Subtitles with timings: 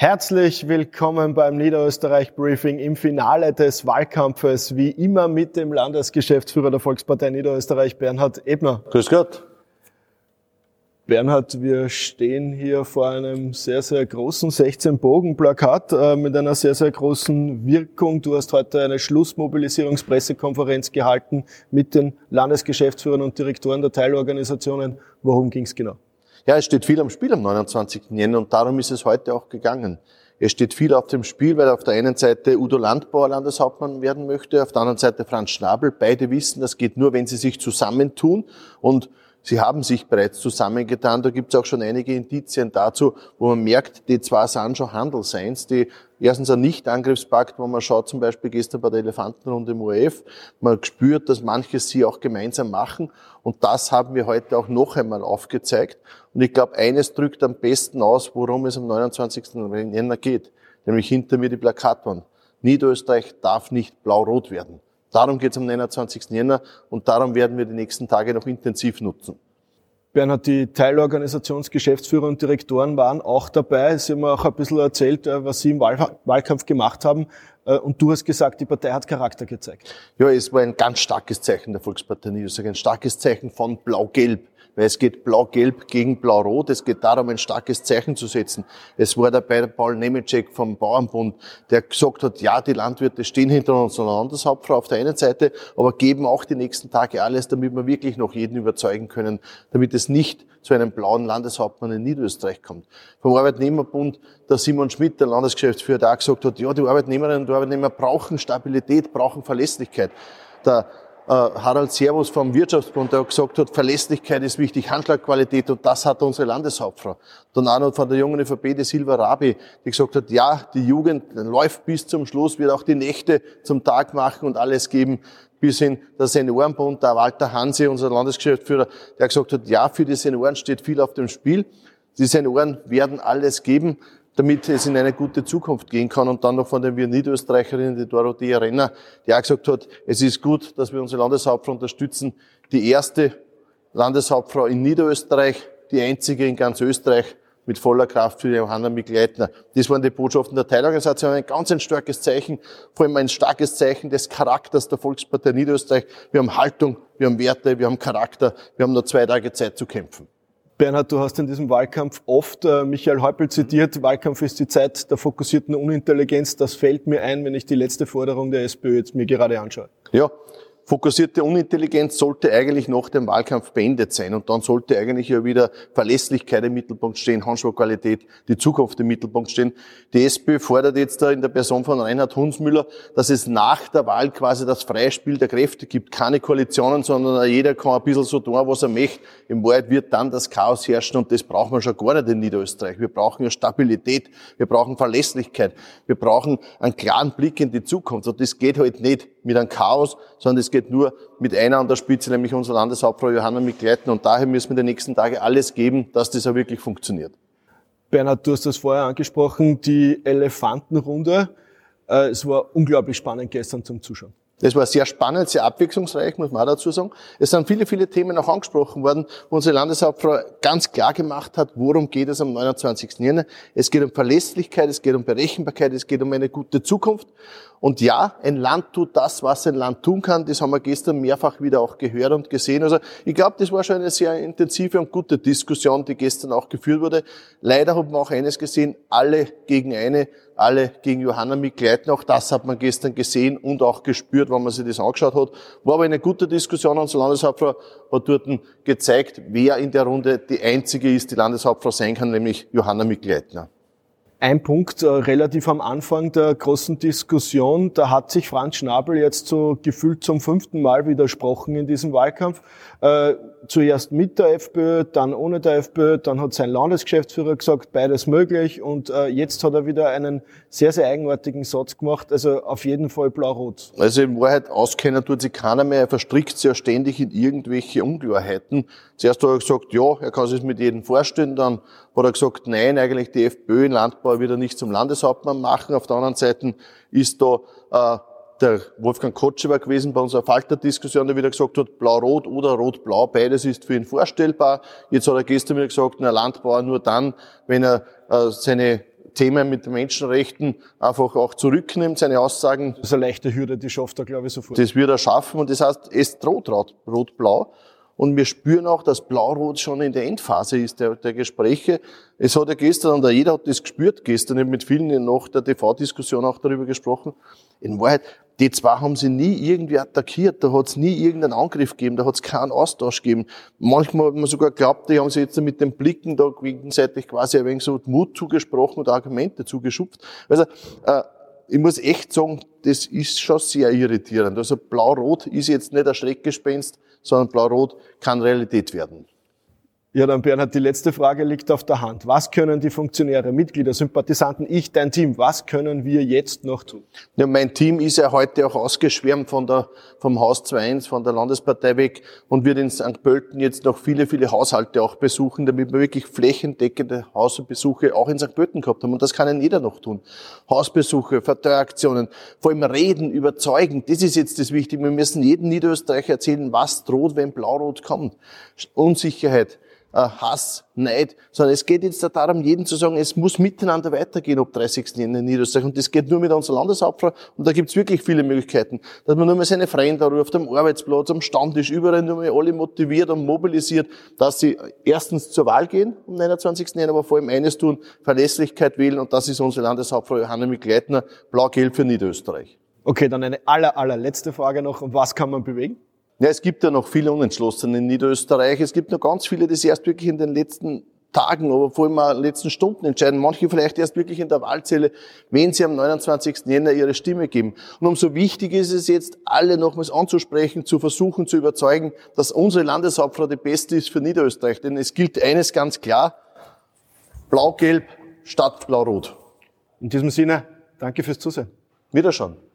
[0.00, 6.78] Herzlich willkommen beim Niederösterreich Briefing im Finale des Wahlkampfes, wie immer mit dem Landesgeschäftsführer der
[6.78, 8.84] Volkspartei Niederösterreich, Bernhard Ebner.
[8.90, 9.42] Grüß Gott.
[11.08, 16.92] Bernhard, wir stehen hier vor einem sehr, sehr großen 16-Bogen-Plakat äh, mit einer sehr, sehr
[16.92, 18.22] großen Wirkung.
[18.22, 24.98] Du hast heute eine Schlussmobilisierungspressekonferenz gehalten mit den Landesgeschäftsführern und Direktoren der Teilorganisationen.
[25.24, 25.96] Worum ging es genau?
[26.48, 28.04] Ja, es steht viel am Spiel am 29.
[28.08, 29.98] Jänner und darum ist es heute auch gegangen.
[30.38, 34.26] Es steht viel auf dem Spiel, weil auf der einen Seite Udo Landbauer Landeshauptmann werden
[34.26, 35.92] möchte, auf der anderen Seite Franz Schnabel.
[35.92, 38.46] Beide wissen, das geht nur, wenn sie sich zusammentun
[38.80, 39.10] und
[39.48, 41.22] Sie haben sich bereits zusammengetan.
[41.22, 44.92] Da gibt es auch schon einige Indizien dazu, wo man merkt, die zwei sind schon
[44.92, 45.88] Handelseins, die
[46.20, 50.22] erstens ein Nicht-Angriffspakt, wo man schaut, zum Beispiel gestern bei der Elefantenrunde im ORF,
[50.60, 53.10] man spürt, dass manches sie auch gemeinsam machen.
[53.42, 55.96] Und das haben wir heute auch noch einmal aufgezeigt.
[56.34, 59.54] Und ich glaube, eines drückt am besten aus, worum es am 29.
[59.54, 60.52] Jänner geht.
[60.84, 62.22] Nämlich hinter mir die Plakatwand.
[62.60, 64.82] Niederösterreich darf nicht blau-rot werden.
[65.12, 66.30] Darum geht es am 29.
[66.30, 69.38] Jänner und darum werden wir die nächsten Tage noch intensiv nutzen.
[70.12, 73.98] Bernhard, die Teilorganisationsgeschäftsführer und Direktoren waren auch dabei.
[73.98, 77.26] Sie haben auch ein bisschen erzählt, äh, was Sie im Wahlkampf gemacht haben.
[77.68, 79.94] Äh, und du hast gesagt, die Partei hat Charakter gezeigt.
[80.18, 84.40] Ja, es war ein ganz starkes Zeichen der Volkspartei Niederösterreich, ein starkes Zeichen von Blau-Gelb
[84.78, 86.70] weil es geht blau-gelb gegen blau-rot.
[86.70, 88.64] Es geht darum, ein starkes Zeichen zu setzen.
[88.96, 91.34] Es war dabei der Paul Nemecek vom Bauernbund,
[91.70, 95.94] der gesagt hat, ja, die Landwirte stehen hinter unserer Landeshauptfrau auf der einen Seite, aber
[95.94, 99.40] geben auch die nächsten Tage alles, damit wir wirklich noch jeden überzeugen können,
[99.72, 102.86] damit es nicht zu einem blauen Landeshauptmann in Niederösterreich kommt.
[103.20, 107.50] Vom Arbeitnehmerbund, der Simon Schmidt, der Landesgeschäftsführer, der auch gesagt hat, ja, die Arbeitnehmerinnen und
[107.58, 110.12] Arbeitnehmer brauchen Stabilität, brauchen Verlässlichkeit.
[110.64, 110.86] Der
[111.26, 116.22] äh, Harald Servus vom Wirtschaftsbund, der gesagt hat, Verlässlichkeit ist wichtig, Handschlagqualität und das hat
[116.22, 117.16] unsere Landeshauptfrau.
[117.52, 120.86] Dann auch noch von der jungen ÖVP, die Silva Rabi, die gesagt hat, ja, die
[120.86, 125.18] Jugend läuft bis zum Schluss, wird auch die Nächte zum Tag machen und alles geben,
[125.60, 128.86] bis hin der Seniorenbund, der Walter Hanse, unser Landesgeschäftsführer,
[129.18, 131.66] der gesagt hat, ja, für die Senioren steht viel auf dem Spiel.
[132.16, 133.98] Die Senioren werden alles geben
[134.38, 136.28] damit es in eine gute Zukunft gehen kann.
[136.28, 138.92] Und dann noch von den wir Niederösterreicherinnen, die Dorothea Renner,
[139.26, 142.32] die auch gesagt hat, es ist gut, dass wir unsere Landeshauptfrau unterstützen.
[142.70, 143.36] Die erste
[143.94, 145.60] Landeshauptfrau in Niederösterreich,
[145.90, 147.34] die einzige in ganz Österreich
[147.66, 149.50] mit voller Kraft für Johanna Mikleitner.
[149.74, 151.32] Das waren die Botschaften der Teilorganisation.
[151.32, 152.60] Ein ganz ein starkes Zeichen,
[152.94, 156.06] vor allem ein starkes Zeichen des Charakters der Volkspartei Niederösterreich.
[156.30, 159.76] Wir haben Haltung, wir haben Werte, wir haben Charakter, wir haben nur zwei Tage Zeit
[159.76, 160.28] zu kämpfen.
[160.78, 165.10] Bernhard, du hast in diesem Wahlkampf oft äh, Michael Häupl zitiert, Wahlkampf ist die Zeit
[165.10, 166.54] der fokussierten Unintelligenz.
[166.54, 169.88] Das fällt mir ein, wenn ich die letzte Forderung der SPÖ jetzt mir gerade anschaue.
[170.12, 170.30] Ja,
[170.88, 175.70] Fokussierte Unintelligenz sollte eigentlich nach dem Wahlkampf beendet sein und dann sollte eigentlich ja wieder
[175.92, 179.74] Verlässlichkeit im Mittelpunkt stehen, Handschuhqualität, die Zukunft im Mittelpunkt stehen.
[180.14, 184.06] Die SPÖ fordert jetzt da in der Person von Reinhard Hunsmüller, dass es nach der
[184.06, 188.24] Wahl quasi das freie Spiel der Kräfte gibt, keine Koalitionen, sondern jeder kann ein bisschen
[188.24, 189.20] so tun, was er möchte.
[189.48, 192.40] Im Wahrheit wird dann das Chaos herrschen und das brauchen wir schon gar nicht in
[192.40, 192.98] Niederösterreich.
[192.98, 195.74] Wir brauchen ja Stabilität, wir brauchen Verlässlichkeit,
[196.06, 199.70] wir brauchen einen klaren Blick in die Zukunft und das geht halt nicht mit einem
[199.70, 204.10] Chaos, sondern es geht nur mit einer an der Spitze, nämlich unserer Landeshauptfrau Johanna Mikleiten.
[204.10, 207.32] Und daher müssen wir die nächsten Tage alles geben, dass das auch wirklich funktioniert.
[208.10, 211.48] Bernhard, du hast das vorher angesprochen, die Elefantenrunde.
[212.08, 214.34] Äh, es war unglaublich spannend gestern zum Zuschauen.
[214.60, 217.12] Das war sehr spannend, sehr abwechslungsreich, muss man auch dazu sagen.
[217.38, 221.70] Es sind viele, viele Themen auch angesprochen worden, wo unsere Landeshauptfrau ganz klar gemacht hat,
[221.76, 223.20] worum geht es am 29.
[223.20, 223.46] Jänner.
[223.74, 227.28] Es geht um Verlässlichkeit, es geht um Berechenbarkeit, es geht um eine gute Zukunft.
[227.80, 230.44] Und ja, ein Land tut das, was ein Land tun kann.
[230.44, 232.82] Das haben wir gestern mehrfach wieder auch gehört und gesehen.
[232.82, 236.68] Also ich glaube, das war schon eine sehr intensive und gute Diskussion, die gestern auch
[236.68, 237.22] geführt wurde.
[237.60, 242.10] Leider haben wir auch eines gesehen, alle gegen eine, alle gegen Johanna Mikleiten.
[242.10, 245.50] Auch das hat man gestern gesehen und auch gespürt, wenn man sich das angeschaut hat.
[245.84, 246.98] War aber eine gute Diskussion.
[246.98, 247.76] Unsere Landeshauptfrau
[248.10, 248.48] hat dort
[248.82, 253.68] gezeigt, wer in der Runde die einzige ist, die Landeshauptfrau sein kann, nämlich Johanna Mikleitner.
[254.40, 259.48] Ein Punkt äh, relativ am Anfang der großen Diskussion, da hat sich Franz Schnabel jetzt
[259.48, 262.62] so gefühlt zum fünften Mal widersprochen in diesem Wahlkampf.
[263.00, 263.34] Äh,
[263.66, 268.80] zuerst mit der FPÖ, dann ohne der FPÖ, dann hat sein Landesgeschäftsführer gesagt, beides möglich
[268.82, 273.10] und äh, jetzt hat er wieder einen sehr, sehr eigenartigen Satz gemacht, also auf jeden
[273.10, 273.92] Fall blau-rot.
[273.98, 278.04] Also in Wahrheit auskennen tut sich keiner mehr, er verstrickt sich ja ständig in irgendwelche
[278.04, 278.86] Unklarheiten.
[279.16, 281.80] Zuerst hat er gesagt, ja, er kann sich mit jedem vorstellen, dann
[282.14, 285.94] hat er gesagt, nein, eigentlich die FPÖ in Landbau wieder nicht zum Landeshauptmann machen.
[285.94, 286.74] Auf der anderen Seite
[287.10, 287.60] ist da
[287.90, 288.18] äh,
[288.60, 293.64] der Wolfgang Kotschewer gewesen bei unserer Falter-Diskussion, der wieder gesagt hat, blau-rot oder rot-blau, beides
[293.64, 294.82] ist für ihn vorstellbar.
[295.10, 297.34] Jetzt hat er gestern wieder gesagt, na, Landbauer nur dann,
[297.66, 302.94] wenn er äh, seine Themen mit Menschenrechten einfach auch zurücknimmt, seine Aussagen.
[302.94, 304.78] Das ist eine leichte Hürde, die schafft er, glaube ich, sofort.
[304.78, 307.72] Das wird er schaffen und das heißt, es droht rot-blau.
[308.16, 312.00] Und wir spüren auch, dass Blau-Rot schon in der Endphase ist der, der Gespräche.
[312.36, 315.46] Es hat ja gestern, und jeder hat das gespürt gestern, ich habe mit vielen nach
[315.46, 317.32] der TV-Diskussion auch darüber gesprochen.
[317.80, 318.22] In Wahrheit,
[318.58, 322.24] die zwei haben sie nie irgendwie attackiert, da hat es nie irgendeinen Angriff gegeben, da
[322.24, 323.46] hat es keinen Austausch gegeben.
[323.78, 327.58] Manchmal hat man sogar geglaubt, die haben sich jetzt mit den Blicken da gegenseitig quasi
[327.58, 330.26] ein wenig so Mut zugesprochen und Argumente zugeschupft.
[330.48, 330.64] Also,
[331.04, 331.22] äh,
[331.68, 334.56] ich muss echt sagen, das ist schon sehr irritierend.
[334.56, 339.26] Also Blau-Rot ist jetzt nicht ein Schreckgespenst, sondern Blau-Rot kann Realität werden.
[340.18, 342.26] Ja, dann Bernhard, die letzte Frage liegt auf der Hand.
[342.26, 347.04] Was können die Funktionäre, Mitglieder, Sympathisanten, ich, dein Team, was können wir jetzt noch tun?
[347.36, 349.88] Ja, mein Team ist ja heute auch ausgeschwärmt von der,
[350.18, 353.22] vom Haus 2.1, von der Landespartei weg und wird in St.
[353.22, 358.40] Pölten jetzt noch viele, viele Haushalte auch besuchen, damit wir wirklich flächendeckende Hausbesuche auch in
[358.40, 358.56] St.
[358.56, 359.12] Pölten gehabt haben.
[359.12, 360.18] Und das kann ja jeder noch tun.
[360.68, 362.26] Hausbesuche, Verteueraktionen,
[362.58, 365.00] vor allem reden, überzeugen, das ist jetzt das Wichtige.
[365.00, 368.36] Wir müssen jedem Niederösterreicher erzählen, was droht, wenn Blau-Rot kommt.
[368.94, 369.78] Unsicherheit
[370.12, 374.72] Hass, Neid, sondern es geht jetzt darum, jedem zu sagen, es muss miteinander weitergehen ab
[374.72, 375.16] 30.
[375.16, 375.84] Jänner in Niederösterreich.
[375.84, 377.32] Und das geht nur mit unserer Landeshauptfrau.
[377.56, 381.30] Und da gibt's wirklich viele Möglichkeiten, dass man nur mal seine Freunde ruft, am Arbeitsplatz,
[381.30, 384.08] am Stammtisch, überall nur mal alle motiviert und mobilisiert,
[384.38, 386.94] dass sie erstens zur Wahl gehen am 29.
[386.94, 389.18] Jänner, aber vor allem eines tun, Verlässlichkeit wählen.
[389.18, 392.78] Und das ist unsere Landeshauptfrau Johanna Mikleitner, Blau-Gelb für Niederösterreich.
[393.04, 395.02] Okay, dann eine aller, allerletzte Frage noch.
[395.02, 395.98] Was kann man bewegen?
[396.40, 398.80] Ja, es gibt ja noch viele Unentschlossene in Niederösterreich.
[398.80, 402.06] Es gibt noch ganz viele, die sich erst wirklich in den letzten Tagen, aber vor
[402.06, 403.40] allem in den letzten Stunden entscheiden.
[403.40, 405.10] Manche vielleicht erst wirklich in der Wahlzelle,
[405.50, 406.66] wenn sie am 29.
[406.66, 407.74] Jänner ihre Stimme geben.
[407.98, 412.84] Und umso wichtig ist es jetzt, alle nochmals anzusprechen, zu versuchen, zu überzeugen, dass unsere
[412.84, 414.80] Landeshauptfrau die beste ist für Niederösterreich.
[414.80, 416.36] Denn es gilt eines ganz klar,
[417.50, 418.04] blau-gelb
[418.44, 419.36] statt blau-rot.
[420.00, 420.64] In diesem Sinne,
[421.00, 421.68] danke fürs Zusehen.
[422.12, 422.67] Wiederschauen.